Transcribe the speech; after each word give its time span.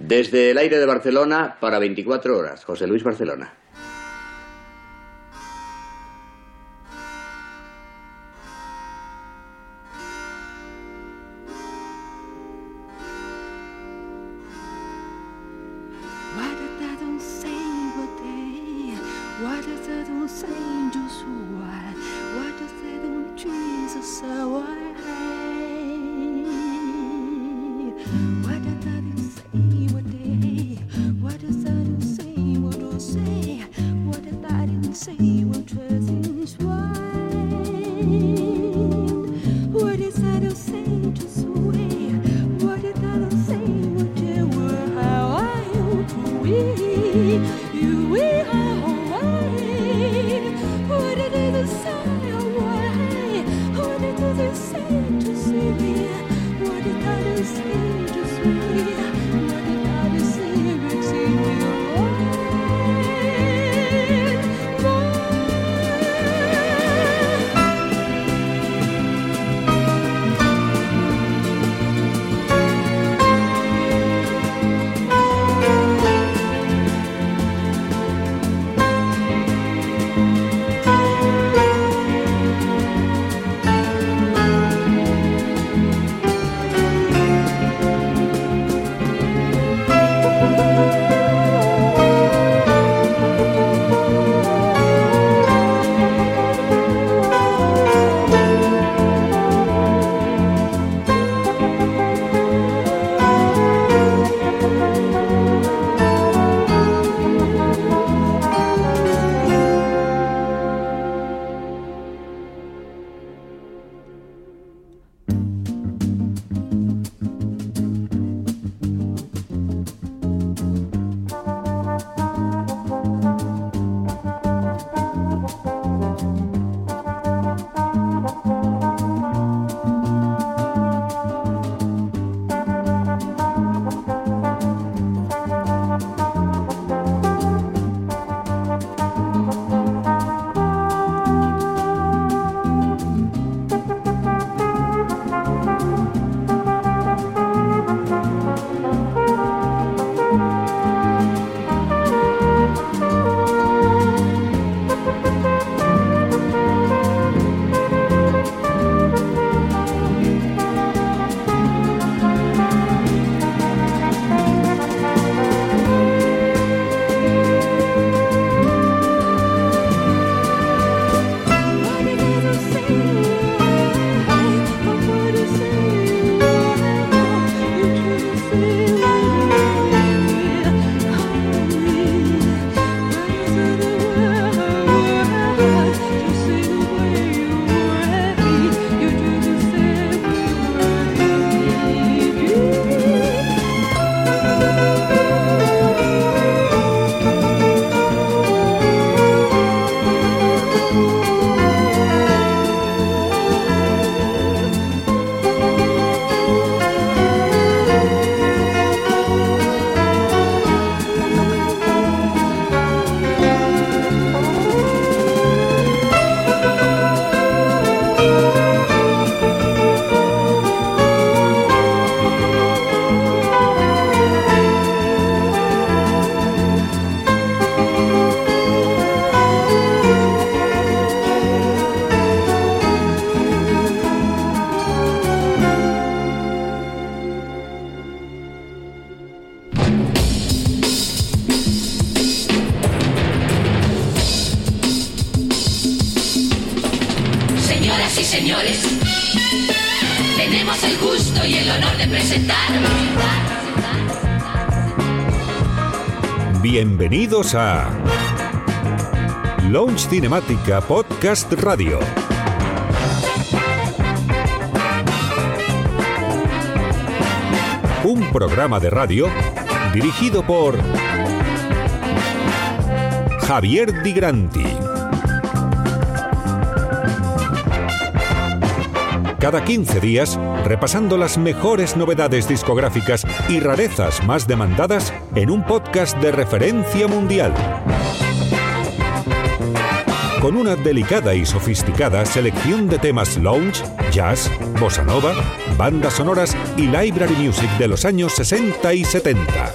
Desde 0.00 0.50
el 0.50 0.56
aire 0.56 0.78
de 0.78 0.86
Barcelona 0.86 1.58
para 1.60 1.78
24 1.78 2.38
horas, 2.38 2.64
José 2.64 2.86
Luis 2.86 3.04
Barcelona. 3.04 3.59
Bienvenidos 256.60 257.54
a 257.54 257.88
Launch 259.70 260.06
Cinemática 260.10 260.82
Podcast 260.82 261.50
Radio. 261.54 261.98
Un 268.04 268.30
programa 268.32 268.78
de 268.80 268.90
radio 268.90 269.30
dirigido 269.94 270.42
por 270.46 270.78
Javier 273.46 274.02
Di 274.02 274.12
Granti. 274.12 274.79
Cada 279.40 279.64
15 279.64 280.00
días, 280.00 280.38
repasando 280.66 281.16
las 281.16 281.38
mejores 281.38 281.96
novedades 281.96 282.46
discográficas 282.46 283.26
y 283.48 283.58
rarezas 283.58 284.22
más 284.26 284.46
demandadas 284.46 285.14
en 285.34 285.48
un 285.48 285.64
podcast 285.64 286.14
de 286.18 286.30
referencia 286.30 287.08
mundial. 287.08 287.54
Con 290.42 290.56
una 290.56 290.76
delicada 290.76 291.34
y 291.34 291.46
sofisticada 291.46 292.26
selección 292.26 292.86
de 292.90 292.98
temas 292.98 293.38
lounge, 293.38 293.82
jazz, 294.12 294.50
bossa 294.78 295.04
nova, 295.04 295.32
bandas 295.78 296.14
sonoras 296.14 296.54
y 296.76 296.82
library 296.82 297.34
music 297.36 297.70
de 297.78 297.88
los 297.88 298.04
años 298.04 298.34
60 298.34 298.92
y 298.92 299.04
70. 299.04 299.74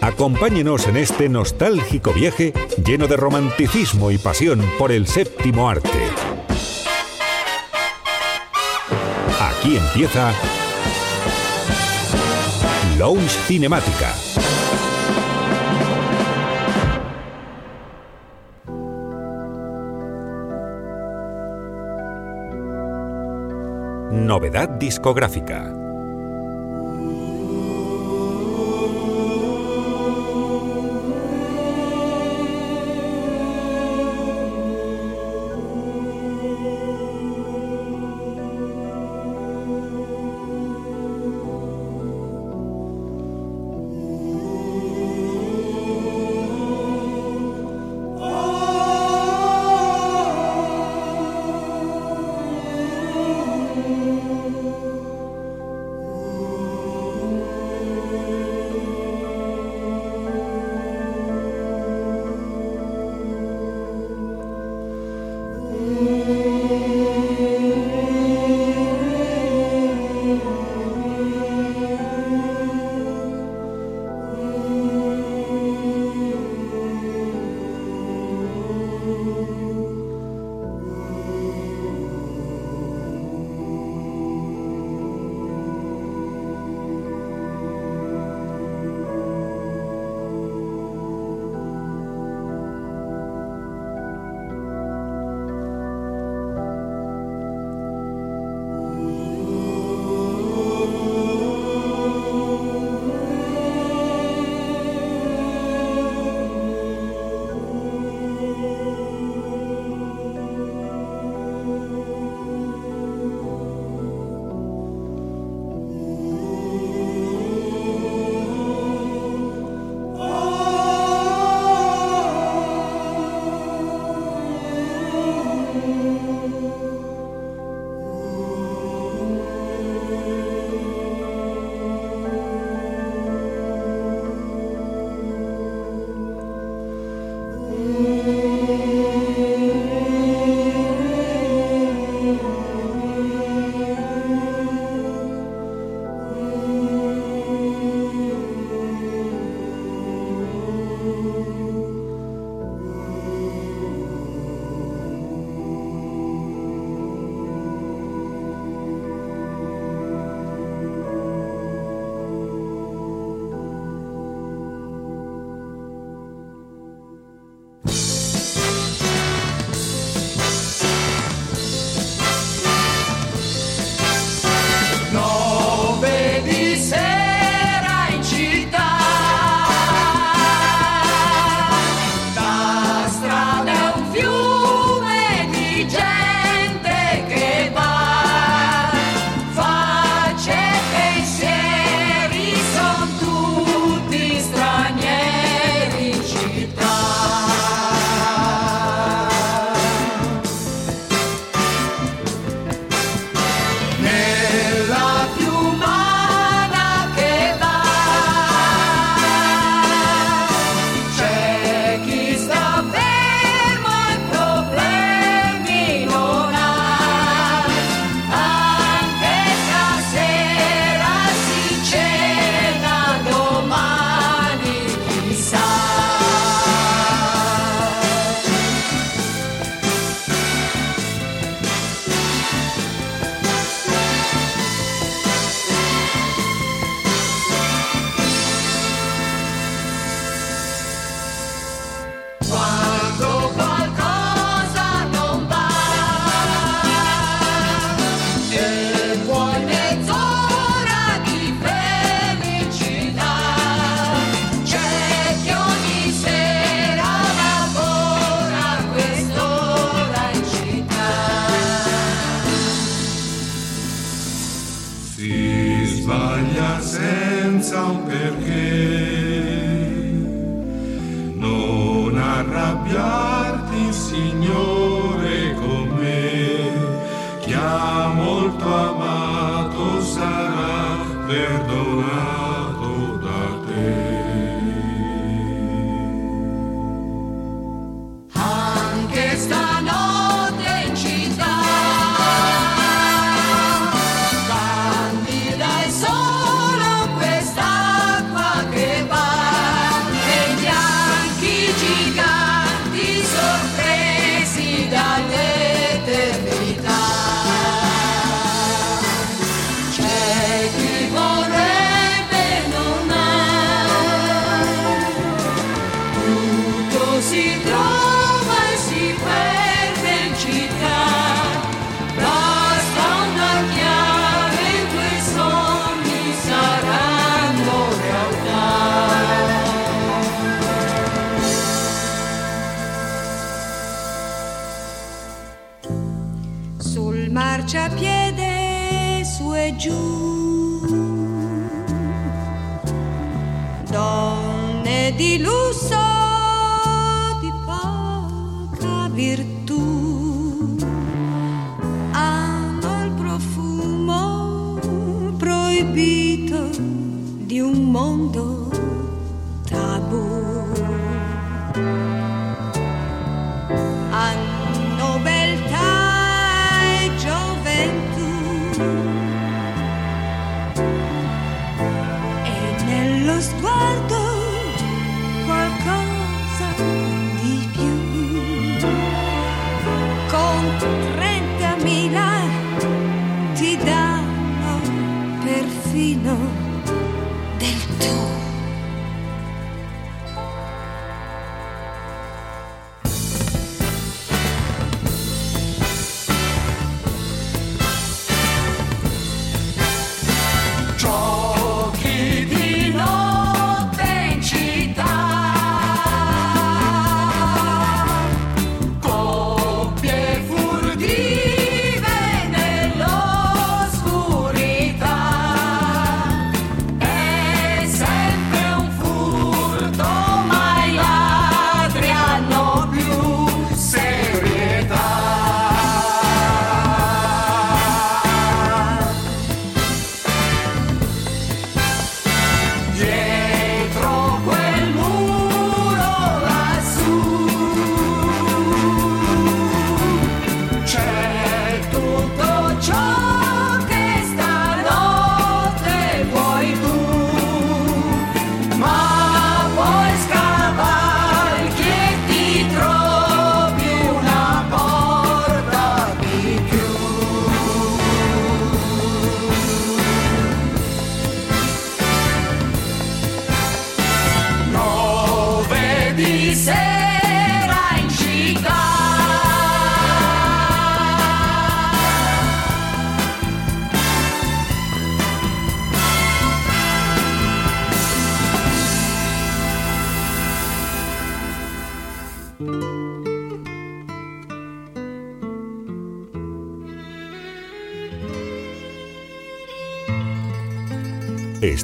Acompáñenos 0.00 0.88
en 0.88 0.96
este 0.96 1.28
nostálgico 1.28 2.12
viaje 2.12 2.52
lleno 2.84 3.06
de 3.06 3.16
romanticismo 3.16 4.10
y 4.10 4.18
pasión 4.18 4.60
por 4.76 4.90
el 4.90 5.06
séptimo 5.06 5.68
arte. 5.70 6.05
Aquí 9.66 9.76
empieza 9.78 10.32
Lounge 12.96 13.36
Cinemática. 13.48 14.14
Novedad 24.12 24.68
discográfica. 24.78 25.85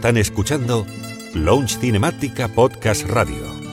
Están 0.03 0.17
escuchando 0.17 0.85
Launch 1.33 1.79
Cinemática 1.79 2.49
Podcast 2.49 3.07
Radio. 3.07 3.72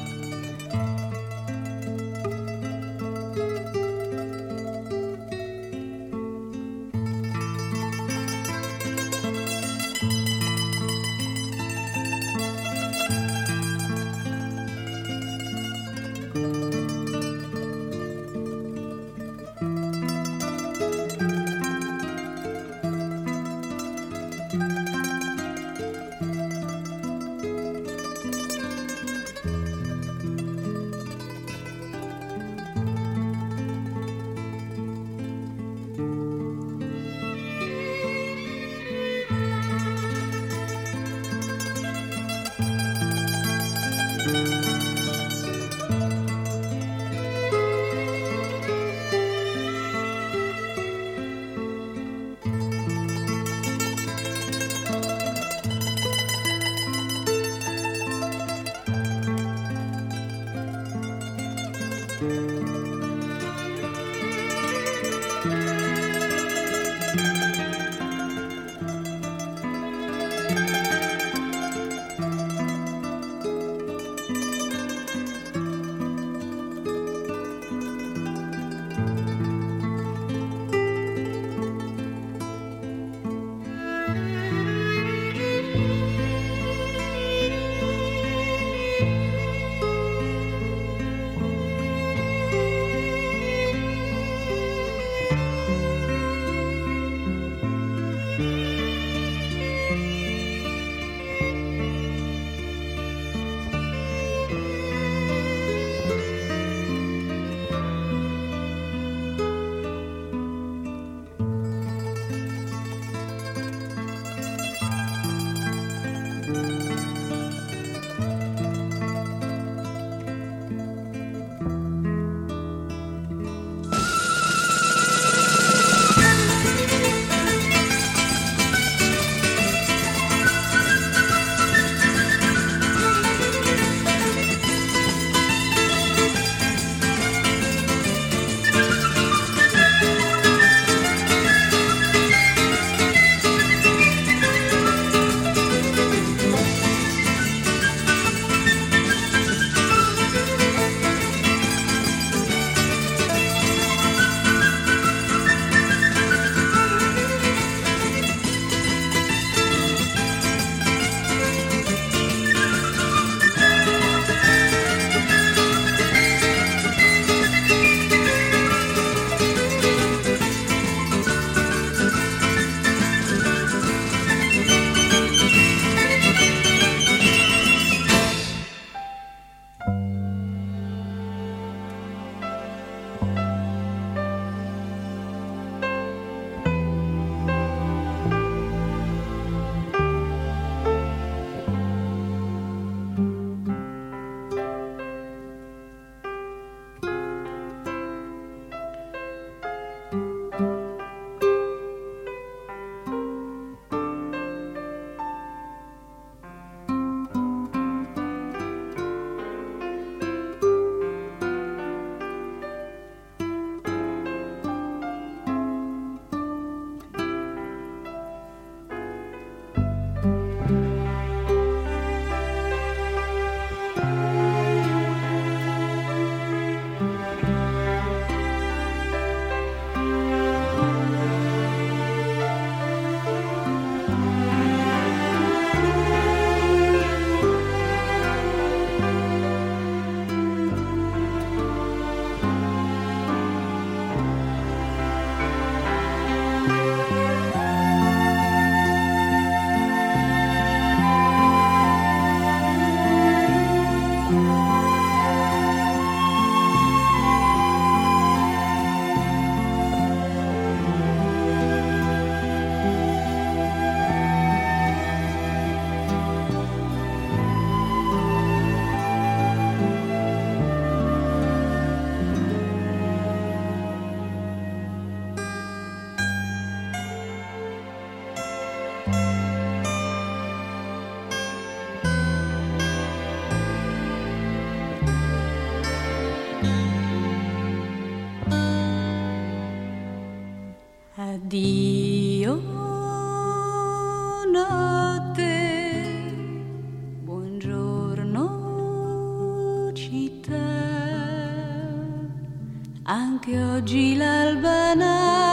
Anche 303.41 303.63
oggi 303.63 304.17
l'alba 304.17 304.93
nasce. 304.95 305.49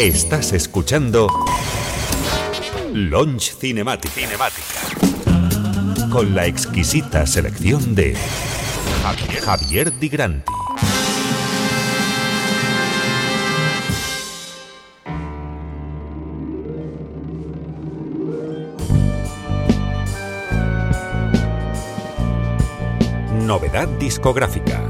Estás 0.00 0.54
escuchando 0.54 1.26
Launch 2.94 3.54
Cinematic. 3.54 4.10
Cinemática. 4.10 4.80
Con 6.10 6.34
la 6.34 6.46
exquisita 6.46 7.26
selección 7.26 7.94
de 7.94 8.16
Javier, 9.02 9.42
Javier 9.42 9.98
Di 9.98 10.08
Granti. 10.08 10.52
Novedad 23.44 23.88
discográfica. 23.98 24.89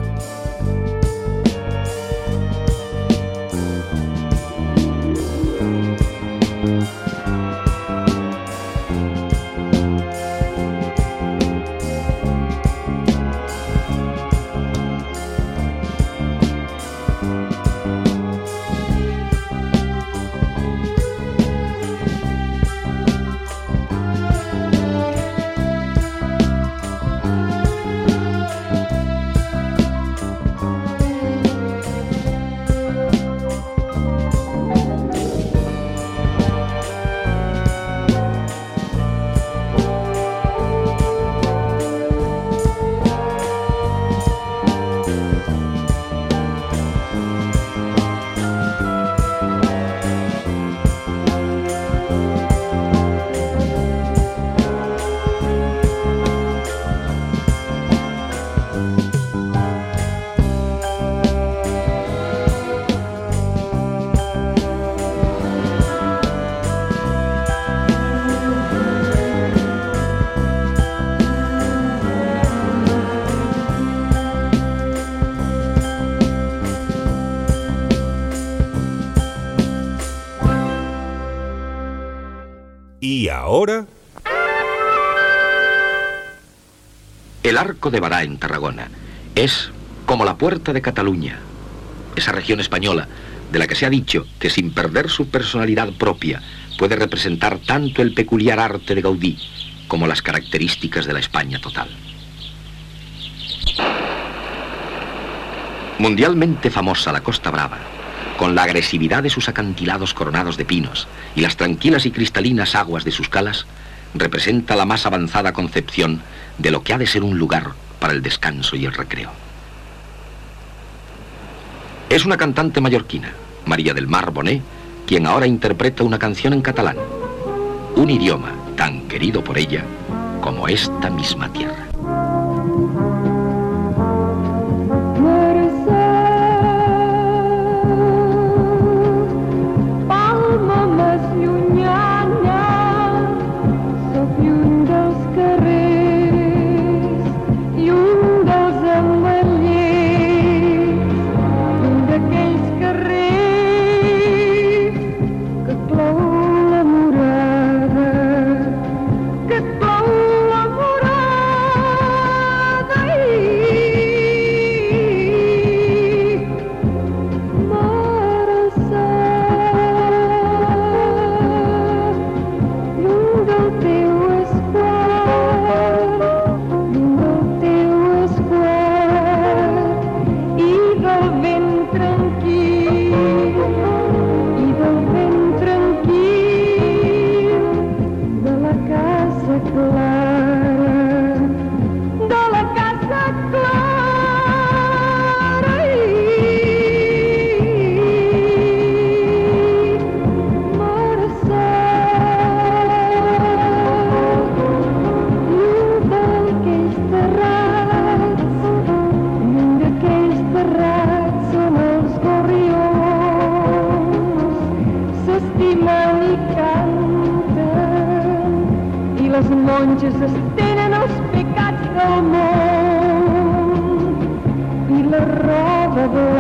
ahora... 83.41 83.87
El 87.43 87.57
Arco 87.57 87.91
de 87.91 88.01
Bará 88.01 88.23
en 88.23 88.39
Tarragona 88.39 88.91
es 89.35 89.71
como 90.05 90.25
la 90.27 90.37
puerta 90.37 90.73
de 90.75 90.83
Cataluña, 90.83 91.41
esa 92.17 92.33
región 92.33 92.61
española 92.61 93.09
de 93.51 93.59
la 93.59 93.67
que 93.67 93.75
se 93.75 93.87
ha 93.87 93.91
dicho 93.91 94.27
que 94.39 94.51
sin 94.51 94.73
perder 94.73 95.09
su 95.09 95.29
personalidad 95.29 95.91
propia 95.95 96.43
puede 96.79 96.97
representar 96.97 97.59
tanto 97.59 98.03
el 98.03 98.13
peculiar 98.13 98.61
arte 98.61 98.95
de 98.95 99.01
Gaudí 99.01 99.39
como 99.89 100.07
las 100.07 100.23
características 100.23 101.07
de 101.07 101.15
la 101.15 101.21
España 101.21 101.59
total. 101.61 101.89
Mundialmente 105.99 106.71
famosa 106.71 107.11
la 107.11 107.23
Costa 107.23 107.51
Brava, 107.51 107.79
con 108.41 108.55
la 108.55 108.63
agresividad 108.63 109.23
de 109.23 109.29
sus 109.29 109.51
acantilados 109.51 110.15
coronados 110.15 110.57
de 110.57 110.65
pinos 110.65 111.07
y 111.37 111.43
las 111.43 111.59
tranquilas 111.59 112.07
y 112.07 112.11
cristalinas 112.11 112.75
aguas 112.75 113.05
de 113.05 113.11
sus 113.11 113.29
calas, 113.29 113.67
representa 114.15 114.77
la 114.77 114.87
más 114.87 115.05
avanzada 115.05 115.53
concepción 115.53 116.23
de 116.57 116.71
lo 116.71 116.83
que 116.83 116.95
ha 116.95 116.99
de 116.99 117.07
ser 117.07 117.23
un 117.23 117.37
lugar 117.37 117.73
para 117.99 118.15
el 118.15 118.23
descanso 118.23 118.77
y 118.77 118.87
el 118.87 118.95
recreo. 118.95 119.31
Es 122.09 122.25
una 122.25 122.39
cantante 122.39 122.81
mallorquina, 122.81 123.31
María 123.67 123.93
del 123.93 124.09
Mar 124.09 124.31
Bonet, 124.31 124.63
quien 125.07 125.27
ahora 125.27 125.47
interpreta 125.47 126.03
una 126.03 126.19
canción 126.19 126.55
en 126.55 126.63
catalán, 126.63 126.97
un 127.95 128.09
idioma 128.09 128.55
tan 128.75 129.07
querido 129.07 129.45
por 129.45 129.59
ella 129.59 129.85
como 130.41 130.67
esta 130.67 131.11
misma 131.11 131.53
tierra. 131.53 131.90
Les 219.81 219.87
monges 219.87 220.17
estenen 220.27 220.95
els 220.97 221.13
pecats 221.33 221.87
del 225.97 226.40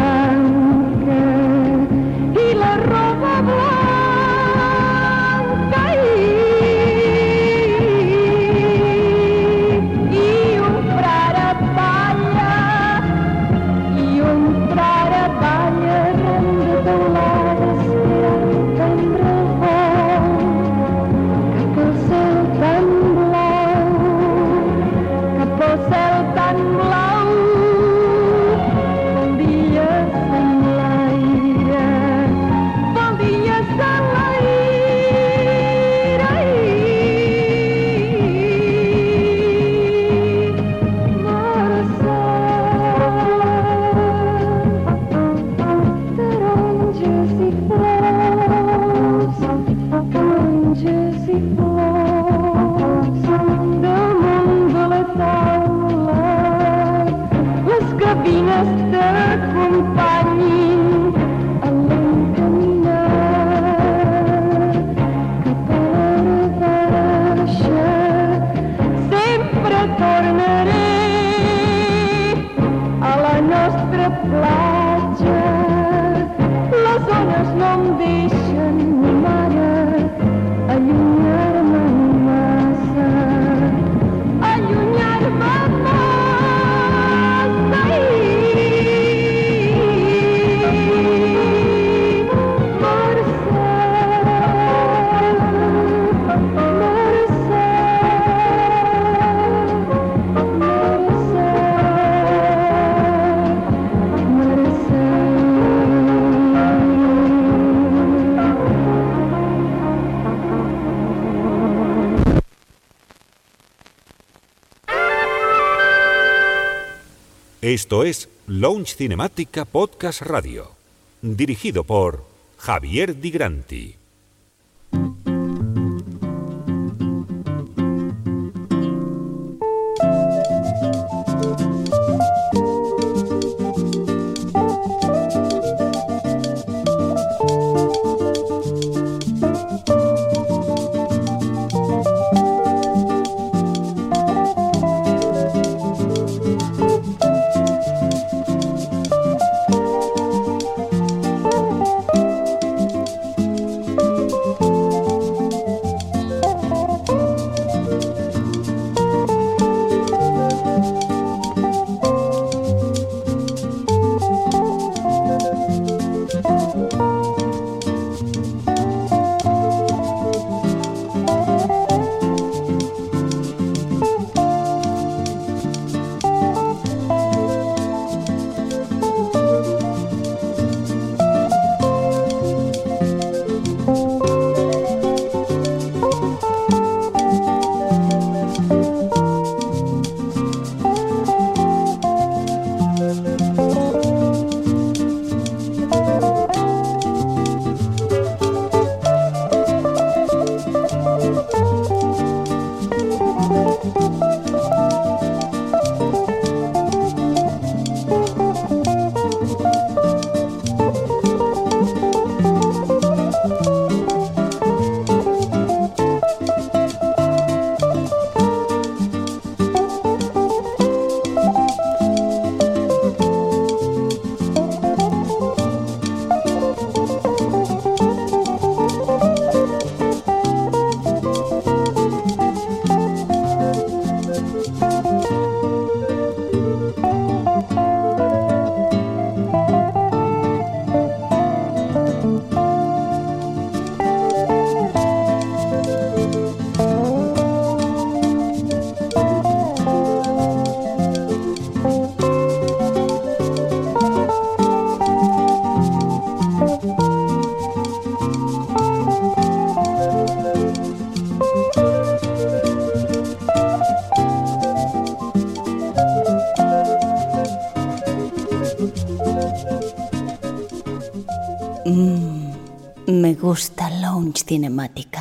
fly. 74.23 74.60
Esto 117.91 118.05
es 118.05 118.29
Launch 118.47 118.95
Cinemática 118.95 119.65
Podcast 119.65 120.23
Radio, 120.23 120.71
dirigido 121.23 121.83
por 121.83 122.25
Javier 122.57 123.21
Di 123.21 123.33
Granti. 123.33 124.00
Cinemática. 274.51 275.20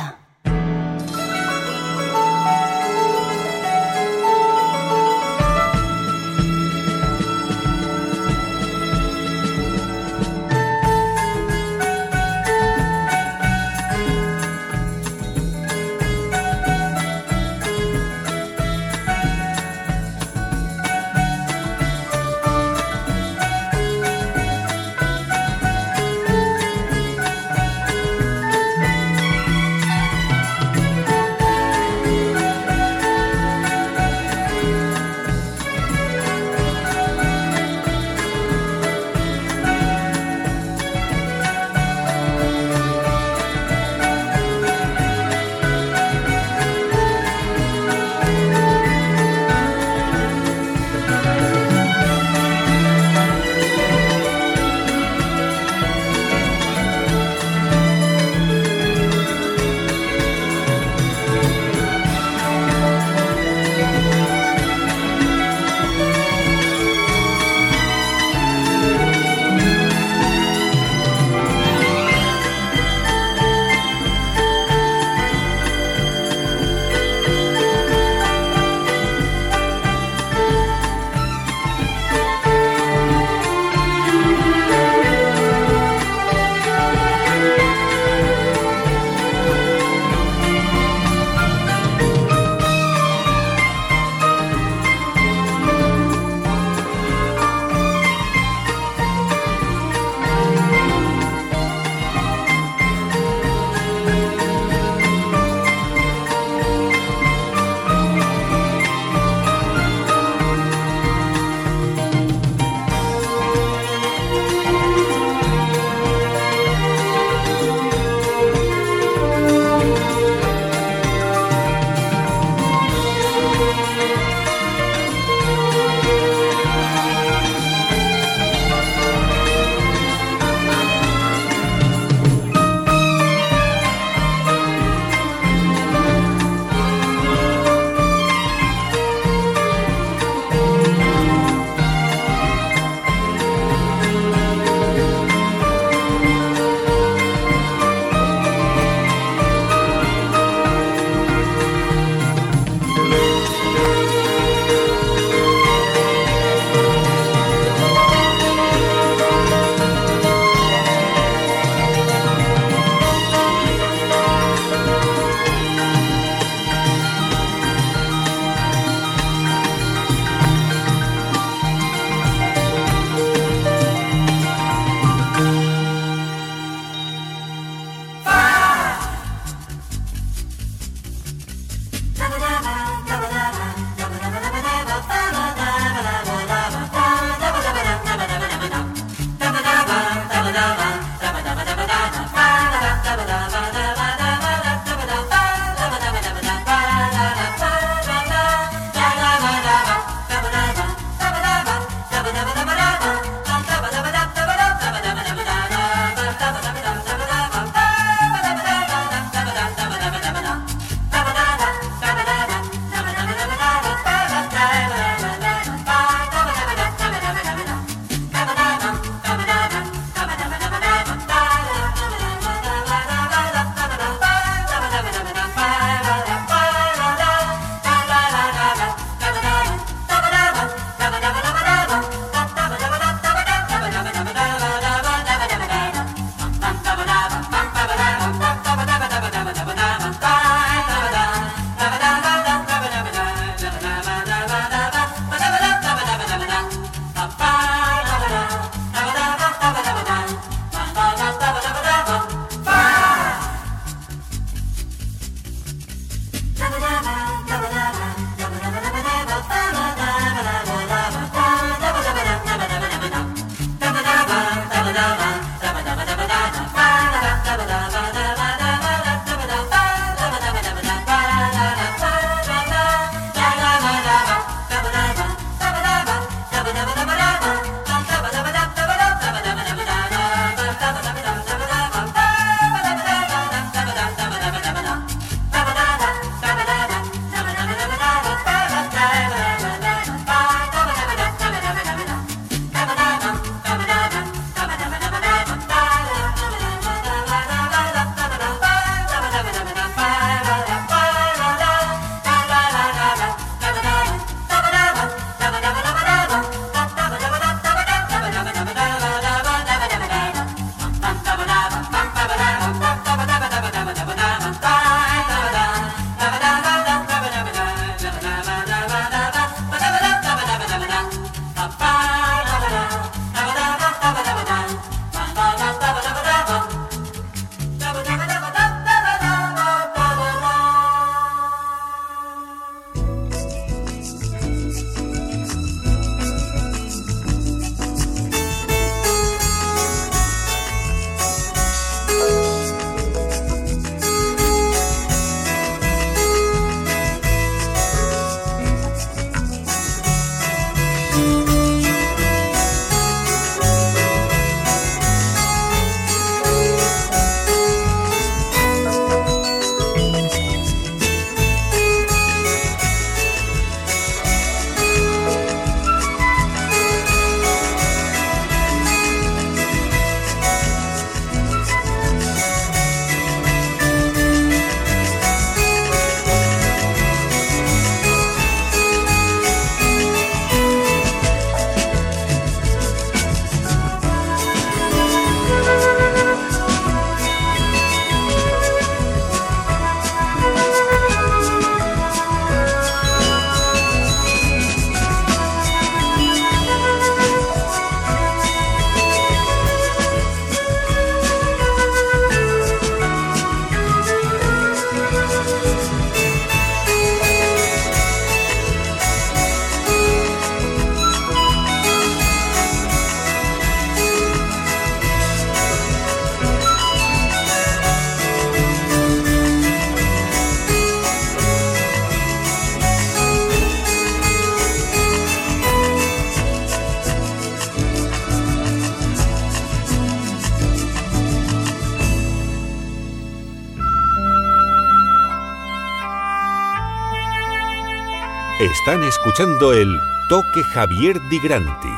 Están 438.80 439.04
escuchando 439.04 439.74
el 439.74 440.00
Toque 440.30 440.62
Javier 440.62 441.20
Di 441.28 441.38
Granti. 441.38 441.92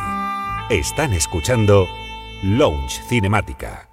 Están 0.68 1.12
escuchando 1.12 1.86
Lounge 2.42 3.00
Cinemática. 3.08 3.91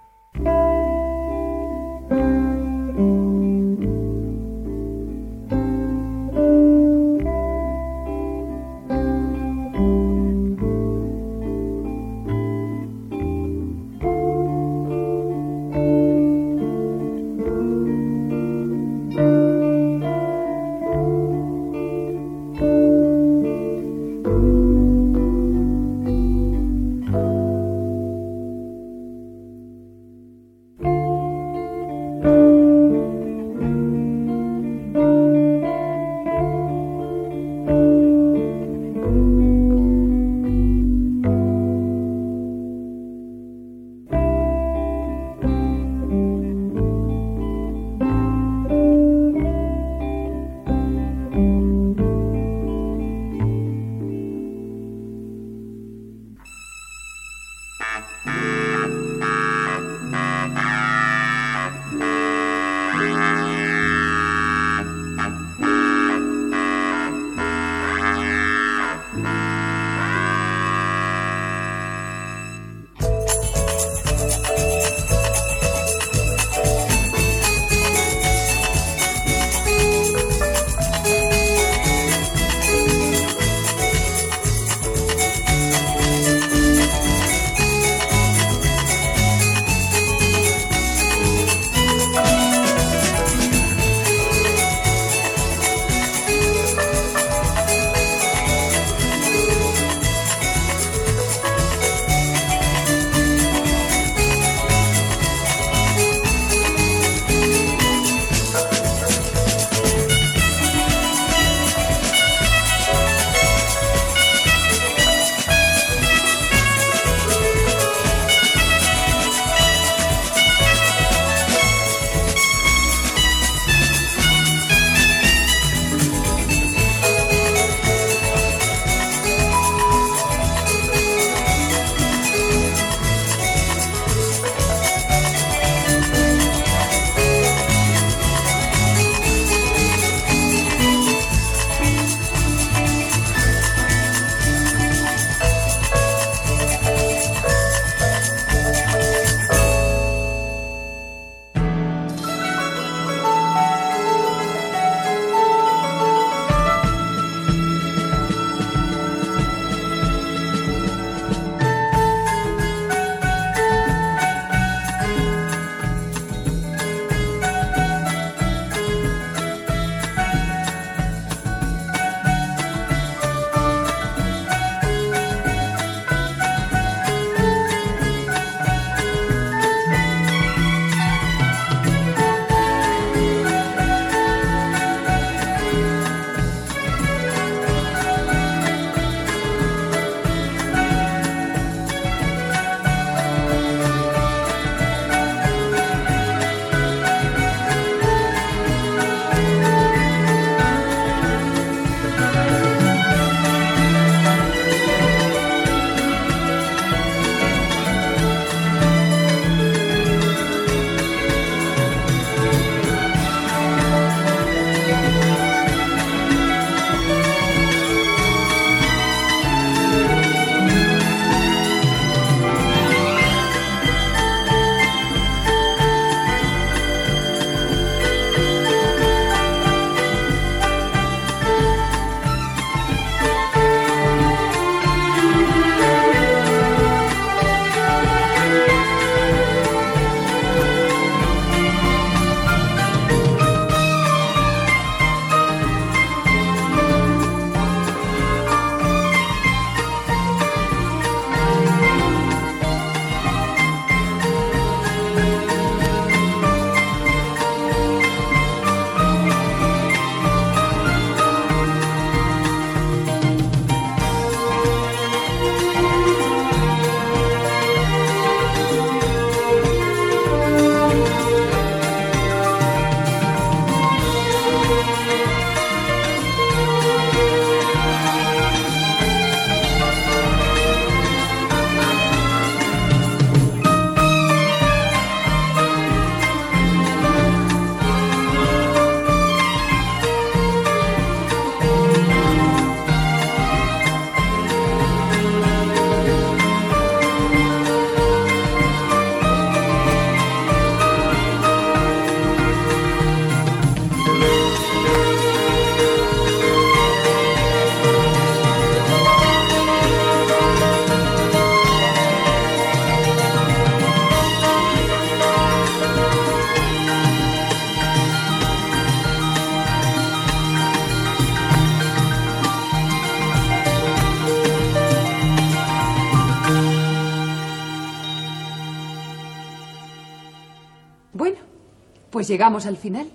Llegamos 332.30 332.68
al 332.68 332.78
final, 332.78 333.08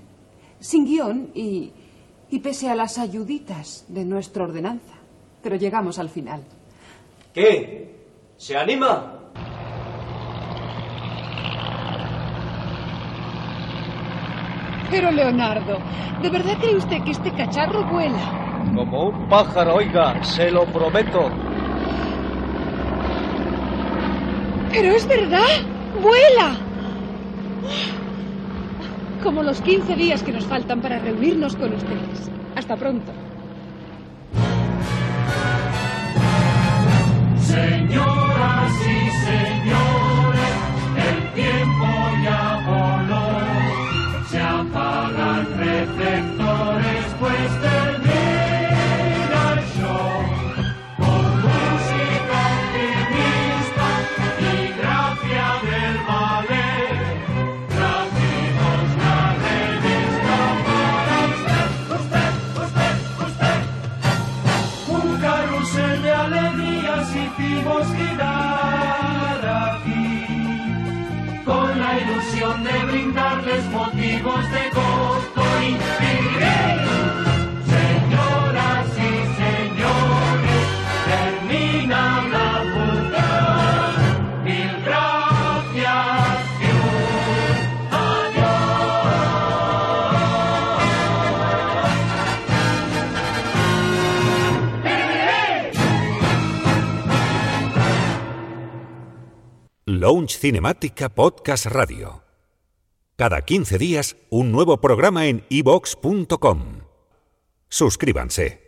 sin 0.59 0.85
guion 0.85 1.31
y, 1.35 1.73
y 2.31 2.41
pese 2.41 2.69
a 2.69 2.75
las 2.75 2.99
ayuditas 2.99 3.87
de 3.89 4.05
nuestra 4.05 4.43
ordenanza. 4.45 4.95
Pero 5.43 5.57
llegamos 5.57 5.99
al 5.99 6.09
final. 6.11 6.43
¿Qué? 7.33 7.95
¿Se 8.37 8.57
anima? 8.57 9.21
Pero 14.91 15.11
Leonardo, 15.11 15.79
¿de 16.23 16.31
verdad 16.31 16.59
cree 16.61 16.77
usted 16.77 17.03
que 17.05 17.13
este 17.13 17.33
cacharro 17.33 17.85
vuela? 17.91 18.63
Como 18.75 19.09
un 19.09 19.29
pájaro, 19.29 19.77
oiga, 19.77 20.23
se 20.25 20.51
lo 20.51 20.65
prometo. 20.67 21.31
Pero 24.71 24.89
es 24.89 25.07
verdad, 25.07 25.61
vuela. 26.03 26.57
Como 29.25 29.43
los 29.43 29.63
15 29.63 29.97
días 29.97 30.23
que 30.23 30.33
nos 30.33 30.45
faltan 30.45 30.83
para 30.83 30.99
reunirnos 30.99 31.57
con 31.57 31.73
ustedes. 31.73 32.31
Hasta 32.57 32.77
pronto. 32.77 33.24
Lounge 100.05 100.37
Cinemática 100.37 101.09
Podcast 101.09 101.65
Radio. 101.65 102.25
Cada 103.17 103.41
15 103.41 103.79
días, 103.79 104.17
un 104.29 104.53
nuevo 104.53 104.79
programa 104.79 105.29
en 105.29 105.47
ivox.com. 105.49 106.83
Suscríbanse. 107.71 108.64